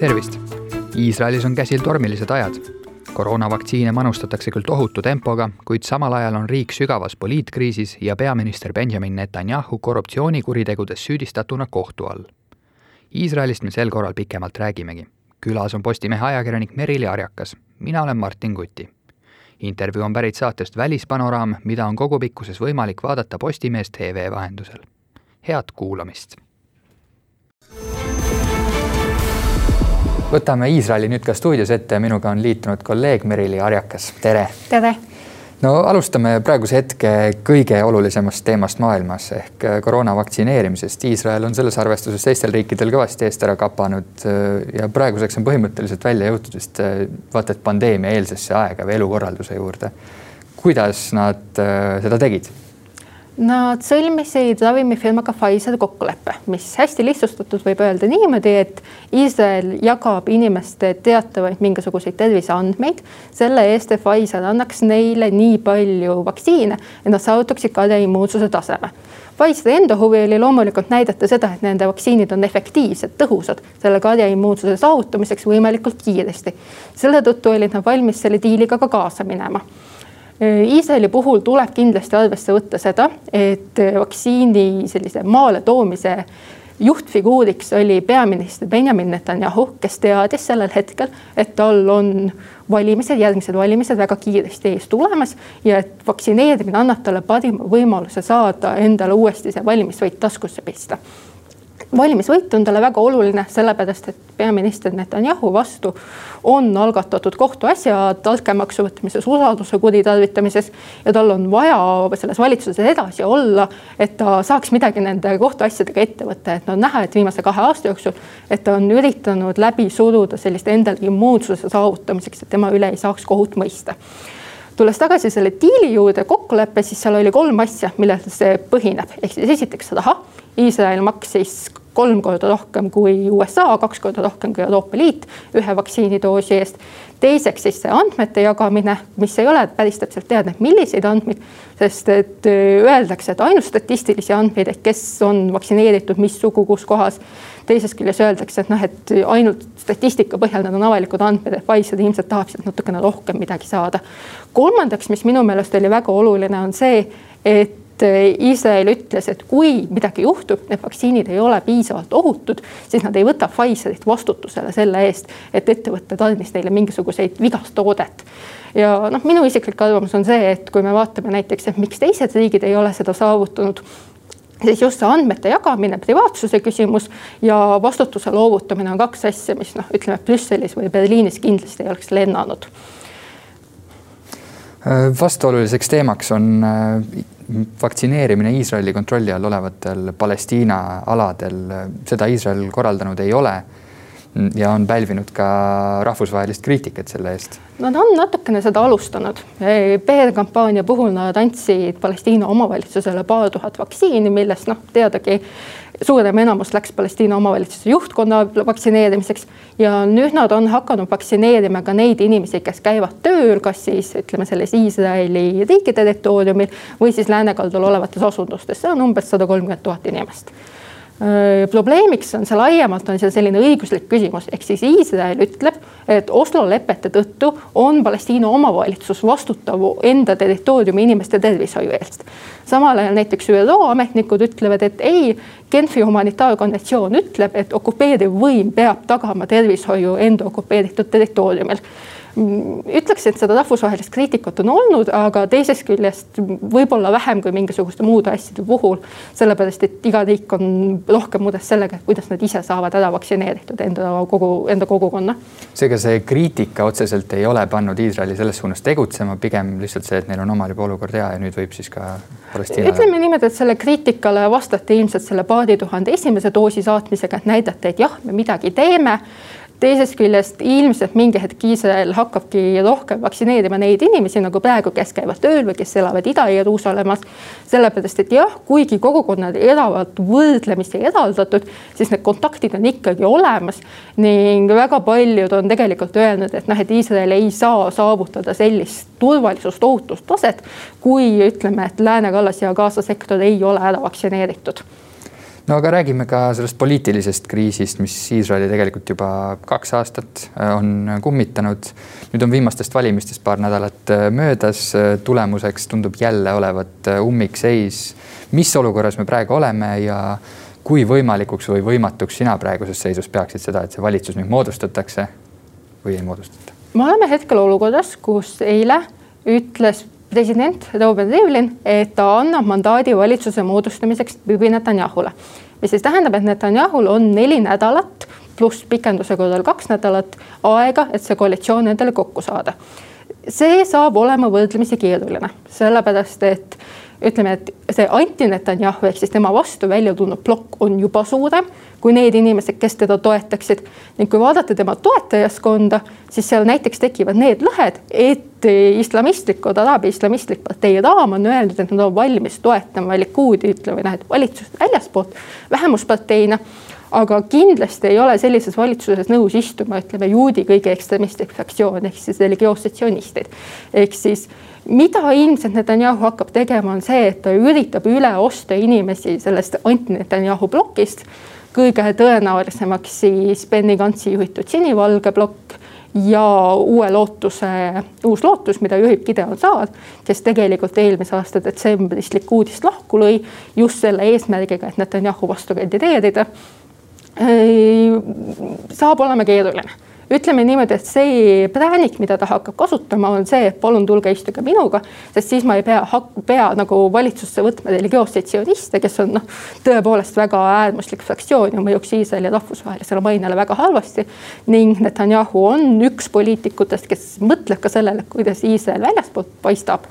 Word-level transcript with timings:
tervist! 0.00 0.40
Iisraelis 0.96 1.44
on 1.44 1.54
käsil 1.54 1.80
tormilised 1.80 2.30
ajad. 2.30 2.54
koroonavaktsiine 3.12 3.92
manustatakse 3.92 4.50
küll 4.50 4.62
tohutu 4.66 5.02
tempoga, 5.02 5.50
kuid 5.64 5.82
samal 5.82 6.12
ajal 6.12 6.34
on 6.34 6.48
riik 6.48 6.72
sügavas 6.72 7.16
poliitkriisis 7.16 7.96
ja 8.00 8.16
peaminister 8.16 8.72
Benjamin 8.72 9.16
Netanyahu 9.16 9.78
korruptsioonikuritegudes 9.78 11.04
süüdistatuna 11.04 11.66
kohtu 11.70 12.06
all. 12.06 12.24
Iisraelist 13.14 13.62
me 13.62 13.70
sel 13.70 13.90
korral 13.90 14.14
pikemalt 14.14 14.58
räägimegi. 14.58 15.06
külas 15.40 15.74
on 15.74 15.82
Postimehe 15.82 16.26
ajakirjanik 16.26 16.76
Merili 16.76 17.06
Arjakas, 17.06 17.56
mina 17.78 18.02
olen 18.02 18.16
Martin 18.16 18.54
Kuti. 18.54 18.88
intervjuu 19.60 20.04
on 20.04 20.12
pärit 20.12 20.34
saatest 20.34 20.76
Välispanoraam, 20.76 21.54
mida 21.64 21.86
on 21.86 21.96
kogupikkuses 21.96 22.60
võimalik 22.60 23.02
vaadata 23.02 23.38
Postimees 23.38 23.90
tv 23.90 24.30
vahendusel. 24.30 24.78
head 25.48 25.64
kuulamist 25.74 26.47
võtame 30.28 30.68
Iisraeli 30.68 31.08
nüüd 31.08 31.24
ka 31.24 31.32
stuudios 31.36 31.70
ette 31.72 31.96
ja 31.96 32.00
minuga 32.04 32.30
on 32.30 32.42
liitunud 32.44 32.82
kolleeg 32.84 33.24
Merili 33.28 33.60
Arjakas, 33.64 34.10
tere. 34.20 34.44
tere. 34.68 34.90
no 35.62 35.72
alustame 35.88 36.34
praeguse 36.44 36.76
hetke 36.76 37.12
kõige 37.44 37.80
olulisemast 37.84 38.44
teemast 38.44 38.82
maailmas 38.84 39.30
ehk 39.32 39.66
koroona 39.84 40.14
vaktsineerimisest. 40.18 41.08
Iisrael 41.08 41.48
on 41.48 41.56
selles 41.56 41.78
arvestuses 41.80 42.28
teistel 42.28 42.52
riikidel 42.52 42.92
kõvasti 42.92 43.28
eest 43.28 43.48
ära 43.48 43.56
kapanud 43.56 44.28
ja 44.76 44.92
praeguseks 44.92 45.40
on 45.40 45.48
põhimõtteliselt 45.48 46.04
välja 46.04 46.28
jõutud 46.28 46.60
vist 46.60 46.84
vaata 47.34 47.56
et 47.56 47.64
pandeemia 47.64 48.12
eelsesse 48.20 48.54
aega 48.54 48.84
või 48.84 49.00
elukorralduse 49.00 49.56
juurde. 49.56 49.92
kuidas 50.56 51.12
nad 51.16 51.64
seda 52.04 52.18
tegid? 52.18 52.52
Nad 53.38 53.84
sõlmisid 53.86 54.58
ravimifirmaga 54.58 55.30
Pfizer 55.30 55.76
kokkuleppe, 55.78 56.32
mis 56.50 56.64
hästi 56.74 57.04
lihtsustatud 57.06 57.62
võib 57.62 57.78
öelda 57.86 58.08
niimoodi, 58.10 58.50
et 58.64 58.80
Iisrael 59.14 59.76
jagab 59.86 60.26
inimeste 60.34 60.90
teatavaid 61.06 61.60
mingisuguseid 61.62 62.16
terviseandmeid 62.18 62.98
selle 63.30 63.62
eest, 63.70 63.92
et 63.94 64.02
Pfizer 64.02 64.42
annaks 64.42 64.82
neile 64.82 65.28
nii 65.30 65.60
palju 65.62 66.16
vaktsiine, 66.26 66.80
et 67.04 67.14
nad 67.14 67.22
saavutaksid 67.22 67.70
karjaimmuunsuse 67.76 68.48
taseme. 68.50 68.90
Pfizeri 69.38 69.76
enda 69.76 69.94
huvi 70.00 70.24
oli 70.24 70.40
loomulikult 70.42 70.90
näidata 70.90 71.30
seda, 71.30 71.52
et 71.54 71.62
nende 71.62 71.86
vaktsiinid 71.86 72.34
on 72.34 72.42
efektiivsed, 72.48 73.14
tõhusad 73.22 73.62
selle 73.78 74.00
karjaimmuunsuse 74.02 74.74
saavutamiseks 74.82 75.46
võimalikult 75.46 76.02
kiiresti. 76.02 76.56
selle 76.96 77.22
tõttu 77.22 77.54
olid 77.54 77.78
nad 77.78 77.86
valmis 77.86 78.18
selle 78.18 78.42
diiliga 78.42 78.82
ka 78.82 78.90
kaasa 78.90 79.24
minema 79.24 79.62
Iisraeli 80.40 81.08
puhul 81.10 81.40
tuleb 81.42 81.72
kindlasti 81.74 82.16
arvesse 82.16 82.54
võtta 82.54 82.78
seda, 82.78 83.08
et 83.34 83.80
vaktsiini 83.98 84.86
sellise 84.86 85.24
maale 85.26 85.64
toomise 85.66 86.12
juhtfiguuriks 86.80 87.72
oli 87.72 88.00
peaminister 88.00 88.68
Benjamin 88.68 89.10
Netanyahu, 89.10 89.68
kes 89.80 89.98
teadis 89.98 90.46
sellel 90.46 90.70
hetkel, 90.74 91.08
et 91.36 91.56
tal 91.56 91.88
on 91.90 92.30
valimised, 92.70 93.18
järgmised 93.18 93.54
valimised 93.54 93.98
väga 93.98 94.16
kiiresti 94.16 94.76
ees 94.76 94.86
tulemas 94.88 95.34
ja 95.64 95.82
et 95.82 96.06
vaktsineerimine 96.06 96.78
annab 96.78 97.02
talle 97.02 97.22
parima 97.26 97.66
võimaluse 97.66 98.22
saada 98.22 98.76
endale 98.78 99.18
uuesti 99.18 99.52
see 99.52 99.64
valimisvõit 99.64 100.20
taskusse 100.20 100.62
pista 100.62 101.00
valimisvõit 101.96 102.52
on 102.54 102.64
talle 102.64 102.80
väga 102.80 103.00
oluline, 103.00 103.44
sellepärast 103.48 104.08
et 104.10 104.16
peaminister 104.36 104.92
Netanyahu 104.92 105.52
vastu 105.52 105.94
on 106.44 106.68
algatatud 106.76 107.36
kohtuasjad 107.36 108.26
altkäemaksu 108.26 108.84
võtmises, 108.84 109.26
usalduse 109.26 109.78
kuritarvitamises 109.78 110.70
ja 111.04 111.12
tal 111.16 111.30
on 111.34 111.50
vaja 111.50 111.78
selles 112.20 112.38
valitsuses 112.38 112.92
edasi 112.92 113.24
olla, 113.24 113.68
et 113.98 114.16
ta 114.20 114.42
saaks 114.42 114.72
midagi 114.72 115.00
nende 115.00 115.32
kohtuasjadega 115.40 116.04
ette 116.04 116.28
võtta, 116.28 116.58
et 116.58 116.68
no 116.68 116.76
näha, 116.76 117.06
et 117.06 117.14
viimase 117.14 117.42
kahe 117.42 117.64
aasta 117.70 117.88
jooksul, 117.88 118.16
et 118.50 118.64
ta 118.64 118.76
on 118.76 118.90
üritanud 118.92 119.58
läbi 119.58 119.88
suruda 119.90 120.36
sellist 120.36 120.68
endale 120.68 121.08
immuunsuse 121.08 121.72
saavutamiseks, 121.72 122.42
et 122.44 122.52
tema 122.52 122.72
üle 122.74 122.92
ei 122.92 123.00
saaks 123.00 123.24
kohut 123.26 123.56
mõista. 123.56 123.96
Tulles 124.78 124.98
tagasi 124.98 125.30
selle 125.34 125.50
diili 125.60 125.88
juurde, 125.90 126.22
kokkuleppe, 126.24 126.84
siis 126.86 127.00
seal 127.02 127.16
oli 127.18 127.32
kolm 127.34 127.58
asja, 127.64 127.90
millel 127.98 128.20
see 128.30 128.52
põhineb, 128.70 129.16
ehk 129.18 129.32
siis 129.34 129.56
esiteks 129.56 129.90
raha. 129.98 130.14
Iisrael 130.58 131.02
maksis 131.02 131.64
kolm 131.98 132.22
korda 132.22 132.48
rohkem 132.52 132.92
kui 132.94 133.26
USA, 133.34 133.72
kaks 133.82 134.00
korda 134.02 134.22
rohkem 134.22 134.54
kui 134.54 134.62
Euroopa 134.62 134.98
Liit 134.98 135.26
ühe 135.58 135.76
vaktsiinidoosi 135.76 136.54
eest. 136.58 136.78
teiseks 137.18 137.64
siis 137.66 137.80
see 137.82 137.90
andmete 137.90 138.44
jagamine, 138.44 138.94
mis 139.18 139.32
ei 139.42 139.48
ole 139.50 139.64
päris 139.74 139.98
täpselt 139.98 140.28
teada, 140.30 140.52
milliseid 140.62 141.06
andmeid, 141.08 141.40
sest 141.80 142.10
et 142.14 142.46
äh, 142.46 142.84
öeldakse, 142.86 143.34
et 143.34 143.42
ainult 143.42 143.66
statistilisi 143.66 144.32
andmeid, 144.36 144.70
et 144.70 144.84
kes 144.84 145.00
on 145.26 145.48
vaktsineeritud, 145.56 146.20
mis 146.22 146.38
sugu, 146.38 146.62
kus 146.68 146.86
kohas. 146.86 147.18
teisest 147.66 147.98
küljest 147.98 148.22
öeldakse, 148.24 148.62
et 148.62 148.70
noh, 148.72 148.84
et 148.86 149.10
ainult 149.26 149.66
statistika 149.82 150.38
põhjal 150.40 150.62
need 150.64 150.78
on 150.78 150.86
avalikud 150.88 151.20
andmed, 151.20 151.58
et 151.58 151.66
Pfizer 151.66 152.00
ilmselt 152.00 152.30
tahab 152.30 152.48
sealt 152.48 152.64
natukene 152.70 153.02
rohkem 153.02 153.42
midagi 153.42 153.66
saada. 153.66 153.98
kolmandaks, 154.52 155.10
mis 155.10 155.26
minu 155.26 155.42
meelest 155.42 155.74
oli 155.74 155.90
väga 155.90 156.14
oluline, 156.14 156.62
on 156.62 156.72
see, 156.72 157.02
et 157.44 157.76
Eh, 158.02 158.36
Iisrael 158.50 158.92
ütles, 158.92 159.26
et 159.28 159.42
kui 159.48 159.86
midagi 159.90 160.22
juhtub, 160.22 160.60
need 160.70 160.82
vaktsiinid 160.82 161.30
ei 161.32 161.40
ole 161.42 161.58
piisavalt 161.66 162.12
ohutud, 162.14 162.60
siis 162.88 163.02
nad 163.02 163.16
ei 163.16 163.26
võta 163.26 163.48
Pfizerit 163.50 164.06
vastutusele 164.06 164.72
selle 164.72 165.02
eest, 165.08 165.26
et 165.52 165.68
ettevõte 165.68 166.16
tarnis 166.16 166.54
neile 166.54 166.70
mingisuguseid 166.70 167.40
vigast 167.42 167.74
toodet 167.74 168.22
ja 168.78 169.08
noh, 169.10 169.24
minu 169.24 169.44
isiklik 169.48 169.80
arvamus 169.82 170.14
on 170.14 170.26
see, 170.28 170.52
et 170.52 170.70
kui 170.70 170.84
me 170.84 170.92
vaatame 170.94 171.32
näiteks, 171.34 171.70
et 171.70 171.80
miks 171.80 171.98
teised 171.98 172.34
riigid 172.36 172.66
ei 172.68 172.76
ole 172.76 172.92
seda 172.96 173.14
saavutanud 173.16 173.82
siis 174.64 174.82
just 174.82 175.00
see 175.00 175.08
andmete 175.08 175.52
jagamine, 175.52 175.98
privaatsuse 176.02 176.60
küsimus 176.60 177.08
ja 177.42 177.56
vastutuse 177.82 178.30
loovutamine 178.34 178.90
on 178.92 178.98
kaks 178.98 179.24
asja, 179.30 179.54
mis 179.58 179.74
noh, 179.78 179.86
ütleme 179.94 180.18
Brüsselis 180.24 180.74
või 180.76 180.90
Berliinis 180.90 181.38
kindlasti 181.42 181.84
ei 181.84 181.92
oleks 181.92 182.10
lennanud. 182.10 182.68
vastuoluliseks 185.20 185.88
teemaks 185.88 186.32
on 186.32 186.64
vaktsineerimine 187.82 188.52
Iisraeli 188.52 188.92
kontrolli 188.92 189.32
all 189.32 189.44
olevatel 189.44 190.12
Palestiina 190.18 191.02
aladel, 191.06 191.62
seda 192.06 192.26
Iisrael 192.26 192.66
korraldanud 192.70 193.20
ei 193.24 193.32
ole 193.32 193.54
ja 194.54 194.70
on 194.70 194.86
pälvinud 194.86 195.30
ka 195.34 195.48
rahvusvahelist 196.06 196.62
kriitikat 196.62 197.08
selle 197.08 197.32
eest. 197.32 197.58
Nad 197.78 197.96
on 197.96 198.14
natukene 198.16 198.62
seda 198.62 198.82
alustanud. 198.86 199.40
PR-kampaania 200.06 200.84
puhul 200.84 201.10
nad 201.14 201.36
andsid 201.36 201.98
Palestiina 202.00 202.46
omavalitsusele 202.46 203.24
paar 203.24 203.50
tuhat 203.50 203.78
vaktsiini, 203.78 204.30
millest 204.30 204.70
noh, 204.70 204.80
teadagi 204.92 205.40
suurem 206.02 206.38
enamus 206.38 206.72
läks 206.74 206.92
Palestiina 206.92 207.36
omavalitsuse 207.36 207.90
juhtkonna 207.90 208.44
vaktsineerimiseks 208.66 209.46
ja 209.78 210.04
nüüd 210.06 210.34
nad 210.34 210.52
on 210.54 210.68
hakanud 210.70 211.10
vaktsineerima 211.10 211.82
ka 211.82 211.94
neid 211.94 212.20
inimesi, 212.20 212.60
kes 212.60 212.80
käivad 212.84 213.18
tööl, 213.22 213.58
kas 213.60 213.84
siis 213.88 214.14
ütleme 214.22 214.46
selles 214.46 214.74
Iisraeli 214.78 215.66
riigi 215.68 215.92
territooriumil 215.92 216.70
või 217.00 217.14
siis 217.14 217.28
läänekaldal 217.28 217.90
olevates 217.90 218.22
asundustes, 218.22 218.82
see 218.82 218.90
on 218.92 219.02
umbes 219.10 219.30
sada 219.30 219.46
kolmkümmend 219.46 219.82
tuhat 219.82 220.06
inimest 220.06 220.54
probleemiks 221.70 222.34
on 222.34 222.46
see 222.46 222.56
laiemalt, 222.56 223.08
on 223.10 223.18
see 223.18 223.30
selline 223.34 223.58
õiguslik 223.58 224.04
küsimus, 224.10 224.46
ehk 224.54 224.62
siis 224.62 224.84
Iisrael 224.86 225.40
ütleb, 225.42 225.80
et 226.08 226.30
Oslo 226.30 226.62
lepete 226.70 227.10
tõttu 227.10 227.50
on 227.74 228.04
Palestiina 228.06 228.48
omavalitsus 228.48 229.24
vastutav 229.26 229.82
enda 230.06 230.36
territooriumi 230.38 231.02
inimeste 231.08 231.40
tervishoiu 231.42 231.90
eest. 231.98 232.22
samal 232.66 232.98
ajal 232.98 233.18
näiteks 233.18 233.50
ÜRO 233.50 233.80
ametnikud 233.90 234.46
ütlevad, 234.46 234.82
et 234.82 235.00
ei, 235.00 235.36
Genfi 235.70 236.00
humanitaarkonventsioon 236.00 237.18
ütleb, 237.18 237.50
et 237.54 237.72
okupeeriv 237.72 238.30
võim 238.32 238.70
peab 238.72 239.02
tagama 239.06 239.46
tervishoiu 239.46 240.14
enda 240.16 240.46
okupeeritud 240.46 241.10
territooriumil 241.10 241.82
ütleks, 242.38 243.26
et 243.26 243.38
seda 243.40 243.56
rahvusvahelist 243.58 244.10
kriitikat 244.14 244.60
on 244.62 244.70
olnud, 244.74 245.10
aga 245.14 245.44
teisest 245.50 245.84
küljest 245.88 246.38
võib-olla 246.38 247.10
vähem 247.14 247.42
kui 247.42 247.52
mingisuguste 247.54 248.06
muude 248.06 248.32
asjade 248.32 248.64
puhul, 248.66 248.98
sellepärast 249.38 249.84
et 249.86 250.06
iga 250.08 250.22
riik 250.28 250.52
on 250.56 250.68
rohkem 251.08 251.42
mures 251.44 251.66
sellega, 251.68 252.00
kuidas 252.06 252.28
nad 252.30 252.42
ise 252.44 252.62
saavad 252.66 252.94
ära 252.98 253.10
vaktsineeritud 253.14 253.80
enda 253.84 254.12
kogu, 254.30 254.50
enda 254.72 254.86
kogukonna. 254.86 255.34
seega 255.74 255.98
see 255.98 256.22
kriitika 256.26 256.86
otseselt 256.88 257.32
ei 257.38 257.46
ole 257.46 257.66
pannud 257.66 257.98
Iisraeli 257.98 258.36
selles 258.36 258.62
suunas 258.62 258.82
tegutsema, 258.86 259.36
pigem 259.40 259.76
lihtsalt 259.82 260.08
see, 260.08 260.22
et 260.22 260.30
neil 260.30 260.44
on 260.44 260.54
omal 260.56 260.74
juba 260.74 260.86
olukord 260.88 261.18
hea 261.18 261.32
ja 261.34 261.42
nüüd 261.42 261.56
võib 261.58 261.74
siis 261.76 261.90
ka 261.92 262.14
Palestiina. 262.52 262.92
ütleme 262.92 263.20
niimoodi, 263.20 263.50
et 263.50 263.58
selle 263.58 263.76
kriitikale 263.76 264.46
vastati 264.50 264.98
ilmselt 264.98 265.26
selle 265.26 265.44
paari 265.48 265.76
tuhande 265.80 266.14
esimese 266.14 266.52
doosi 266.54 266.82
saatmisega, 266.86 267.42
et 267.42 267.48
näidata, 267.50 267.88
et 267.88 268.04
jah, 268.06 268.18
me 268.24 268.36
midagi 268.36 268.70
teeme 268.76 269.18
teisest 269.80 270.16
küljest 270.18 270.62
ilmselt 270.64 271.14
mingi 271.18 271.40
hetk 271.42 271.62
Iisrael 271.64 272.12
hakkabki 272.16 272.80
rohkem 272.82 273.22
vaktsineerima 273.22 273.78
neid 273.78 274.02
inimesi 274.02 274.42
nagu 274.42 274.60
praegu, 274.62 274.90
kes 274.94 275.12
käivad 275.14 275.38
tööl 275.42 275.62
või 275.68 275.76
kes 275.78 275.96
elavad 276.00 276.26
Ida-Jeruusalemmas. 276.26 277.22
sellepärast, 277.68 278.20
et 278.20 278.32
jah, 278.32 278.54
kuigi 278.66 278.98
kogukonnad 278.98 279.56
elavad 279.56 280.18
võrdlemisi 280.18 281.02
eraldatud, 281.04 281.66
siis 281.94 282.10
need 282.10 282.22
kontaktid 282.26 282.74
on 282.74 282.86
ikkagi 282.86 283.24
olemas 283.24 283.80
ning 284.16 284.70
väga 284.72 285.00
paljud 285.00 285.52
on 285.52 285.68
tegelikult 285.68 286.16
öelnud, 286.16 286.54
et 286.54 286.68
noh, 286.68 286.80
et 286.80 286.90
Iisrael 286.90 287.36
ei 287.36 287.50
saa 287.50 287.90
saavutada 287.90 288.54
sellist 288.54 289.08
turvalisust, 289.18 289.84
ohutustaset, 289.84 290.62
kui 291.00 291.36
ütleme, 291.46 291.86
et 291.86 292.00
Lääne-Kallas 292.00 292.62
ja 292.62 292.74
Gaza 292.74 293.02
sektor 293.02 293.42
ei 293.42 293.62
ole 293.64 293.80
ära 293.80 294.02
vaktsineeritud 294.02 294.82
no 295.68 295.76
aga 295.76 295.90
räägime 295.90 296.24
ka 296.28 296.40
sellest 296.56 296.78
poliitilisest 296.78 297.48
kriisist, 297.48 298.00
mis 298.00 298.14
Iisraeli 298.32 298.68
tegelikult 298.70 299.10
juba 299.12 299.30
kaks 299.68 299.92
aastat 299.98 300.44
äh, 300.48 300.70
on 300.76 301.18
kummitanud. 301.22 301.90
nüüd 302.32 302.44
on 302.44 302.52
viimastest 302.52 302.94
valimistest 302.94 303.44
paar 303.44 303.60
nädalat 303.60 304.10
äh, 304.10 304.28
möödas, 304.30 304.94
äh, 304.96 305.18
tulemuseks 305.24 305.88
tundub 305.88 306.16
jälle 306.20 306.52
olevat 306.52 307.12
ummikseis. 307.22 308.16
mis 308.52 308.76
olukorras 308.76 309.18
me 309.18 309.24
praegu 309.24 309.54
oleme 309.54 309.98
ja 310.00 310.38
kui 310.84 311.04
võimalikuks 311.04 311.68
või 311.68 311.84
võimatuks 311.84 312.40
sina 312.40 312.56
praeguses 312.58 313.00
seisus 313.00 313.28
peaksid 313.28 313.60
seda, 313.60 313.82
et 313.84 313.92
see 313.92 314.02
valitsus 314.02 314.36
nüüd 314.36 314.48
moodustatakse 314.48 315.28
või 316.04 316.16
ei 316.16 316.22
moodustata? 316.22 316.72
me 316.94 317.04
oleme 317.04 317.28
hetkel 317.30 317.58
olukorras, 317.58 318.16
kus 318.16 318.60
eile 318.64 319.02
ütles 319.46 320.06
president 320.30 320.88
Robert 321.00 321.30
Rivlin, 321.30 321.70
et 321.84 322.14
ta 322.14 322.26
annab 322.40 322.66
mandaadi 322.66 323.16
valitsuse 323.16 323.62
moodustamiseks 323.62 324.38
Bibi 324.46 324.70
Netanyahule. 324.70 325.32
mis 325.82 325.90
siis 325.90 326.02
tähendab, 326.02 326.34
et 326.34 326.42
Netanyahul 326.42 327.06
on 327.06 327.30
neli 327.34 327.60
nädalat 327.60 328.28
pluss 328.56 328.84
pikenduse 328.84 329.36
korral 329.36 329.62
kaks 329.62 329.88
nädalat 329.88 330.36
aega, 330.62 331.06
et 331.12 331.22
see 331.22 331.36
koalitsioon 331.36 331.88
endale 331.88 332.12
kokku 332.12 332.42
saada. 332.42 332.72
see 333.48 333.84
saab 333.84 334.16
olema 334.16 334.50
võrdlemisi 334.50 334.96
keeruline, 334.96 335.48
sellepärast 335.70 336.42
et 336.42 336.78
ütleme, 337.24 337.52
et 337.52 337.70
see 337.94 338.06
anti-Netanyahu 338.10 339.06
ehk 339.08 339.18
siis 339.18 339.30
tema 339.30 339.52
vastu 339.54 339.88
välja 339.88 340.14
tulnud 340.14 340.42
plokk 340.44 340.76
on 340.80 341.00
juba 341.00 341.24
suurem 341.24 341.66
kui 342.00 342.12
need 342.14 342.34
inimesed, 342.34 342.78
kes 342.78 342.96
teda 342.96 343.18
toetaksid. 343.18 343.82
ning 344.18 344.30
kui 344.30 344.40
vaadata 344.40 344.74
tema 344.74 344.96
toetajaskonda, 344.96 346.00
siis 346.30 346.48
seal 346.48 346.64
näiteks 346.64 346.98
tekivad 346.98 347.36
need 347.36 347.62
lõhed, 347.62 348.00
et 348.10 348.44
islamistlikud, 348.64 349.78
araabia 349.78 350.08
islamistlik 350.08 350.64
partei 350.64 351.00
Raam 351.00 351.32
on 351.32 351.46
öelnud, 351.46 351.78
et 351.78 351.90
nad 351.90 352.04
on 352.06 352.14
valmis 352.14 352.58
toetama 352.64 353.18
Likuudi, 353.18 353.72
ütleme 353.74 354.02
noh, 354.02 354.18
et 354.18 354.28
valitsust 354.30 354.80
väljaspoolt 354.80 355.34
vähemusparteina 355.70 356.58
aga 357.10 357.42
kindlasti 357.42 358.10
ei 358.10 358.18
ole 358.20 358.38
sellises 358.38 358.76
valitsuses 358.76 359.30
nõus 359.32 359.54
istuma, 359.56 360.00
ütleme 360.02 360.28
juudi 360.28 360.64
kõige 360.68 360.92
ekstremistlik 360.92 361.52
fraktsioon 361.56 362.08
ehk 362.08 362.18
siis 362.20 362.40
religioossed 362.40 362.96
sionistid. 362.98 363.48
ehk 363.94 364.14
siis 364.14 364.48
mida 364.88 365.30
ilmselt 365.32 365.74
Netanyahu 365.74 366.20
hakkab 366.24 366.52
tegema, 366.52 366.92
on 366.92 367.02
see, 367.02 367.28
et 367.28 367.42
ta 367.42 367.52
üritab 367.52 368.06
üle 368.06 368.36
osta 368.36 368.74
inimesi 368.74 369.38
sellest 369.40 369.80
anti-Netanyahu 369.84 370.68
plokist 370.68 371.24
kõige 371.76 372.04
tõenäolisemaks 372.16 373.20
siis 373.20 373.66
Benny 373.70 373.96
Gantsi 373.96 374.32
juhitud 374.32 374.68
sinivalge 374.68 375.32
plokk 375.32 375.78
ja 376.14 376.74
uue 376.74 377.10
lootuse, 377.10 377.66
uus 378.24 378.44
lootus, 378.44 378.80
mida 378.80 378.96
juhib 378.96 379.22
Gideon 379.26 379.58
Saar, 379.58 379.88
kes 380.24 380.42
tegelikult 380.42 380.98
eelmise 380.98 381.36
aasta 381.36 381.62
detsembris 381.64 382.32
Likudist 382.34 382.84
lahku 382.84 383.20
lõi 383.20 383.38
just 383.76 384.00
selle 384.00 384.26
eesmärgiga, 384.32 384.88
et 384.88 384.98
Netanyahu 384.98 385.48
vastu 385.48 385.74
kandideerida. 385.78 386.46
saab 388.98 389.20
olema 389.20 389.44
keeruline 389.44 390.07
ütleme 390.30 390.64
niimoodi, 390.66 390.96
et 390.98 391.06
see 391.06 391.68
präänik, 391.72 392.18
mida 392.22 392.36
ta 392.38 392.46
hakkab 392.48 392.76
kasutama, 392.78 393.30
on 393.38 393.46
see, 393.48 393.68
et 393.70 393.78
palun 393.80 394.06
tulge 394.08 394.32
istuge 394.34 394.62
minuga, 394.64 395.00
sest 395.34 395.54
siis 395.54 395.66
ma 395.68 395.78
ei 395.78 395.84
pea, 395.86 396.02
pea 396.46 396.68
nagu 396.78 397.00
valitsusse 397.12 397.64
võtma 397.64 397.94
religioosseid 397.94 398.50
sioniste, 398.50 399.00
kes 399.00 399.18
on 399.24 399.36
noh, 399.38 399.46
tõepoolest 399.86 400.36
väga 400.38 400.60
äärmuslik 400.82 401.24
fraktsioon 401.26 401.78
ja 401.78 401.84
mõjuks 401.84 402.12
Iisraeli 402.18 402.52
rahvusvahelisele 402.52 403.24
mainele 403.24 403.56
väga 403.56 403.78
halvasti. 403.78 404.26
ning 404.66 405.00
Netanyahu 405.00 405.64
on 405.66 406.02
üks 406.10 406.28
poliitikutest, 406.32 407.08
kes 407.08 407.26
mõtleb 407.40 407.80
ka 407.80 407.88
sellele, 407.92 408.24
kuidas 408.30 408.64
Iisrael 408.64 409.02
väljaspoolt 409.02 409.56
paistab. 409.62 410.06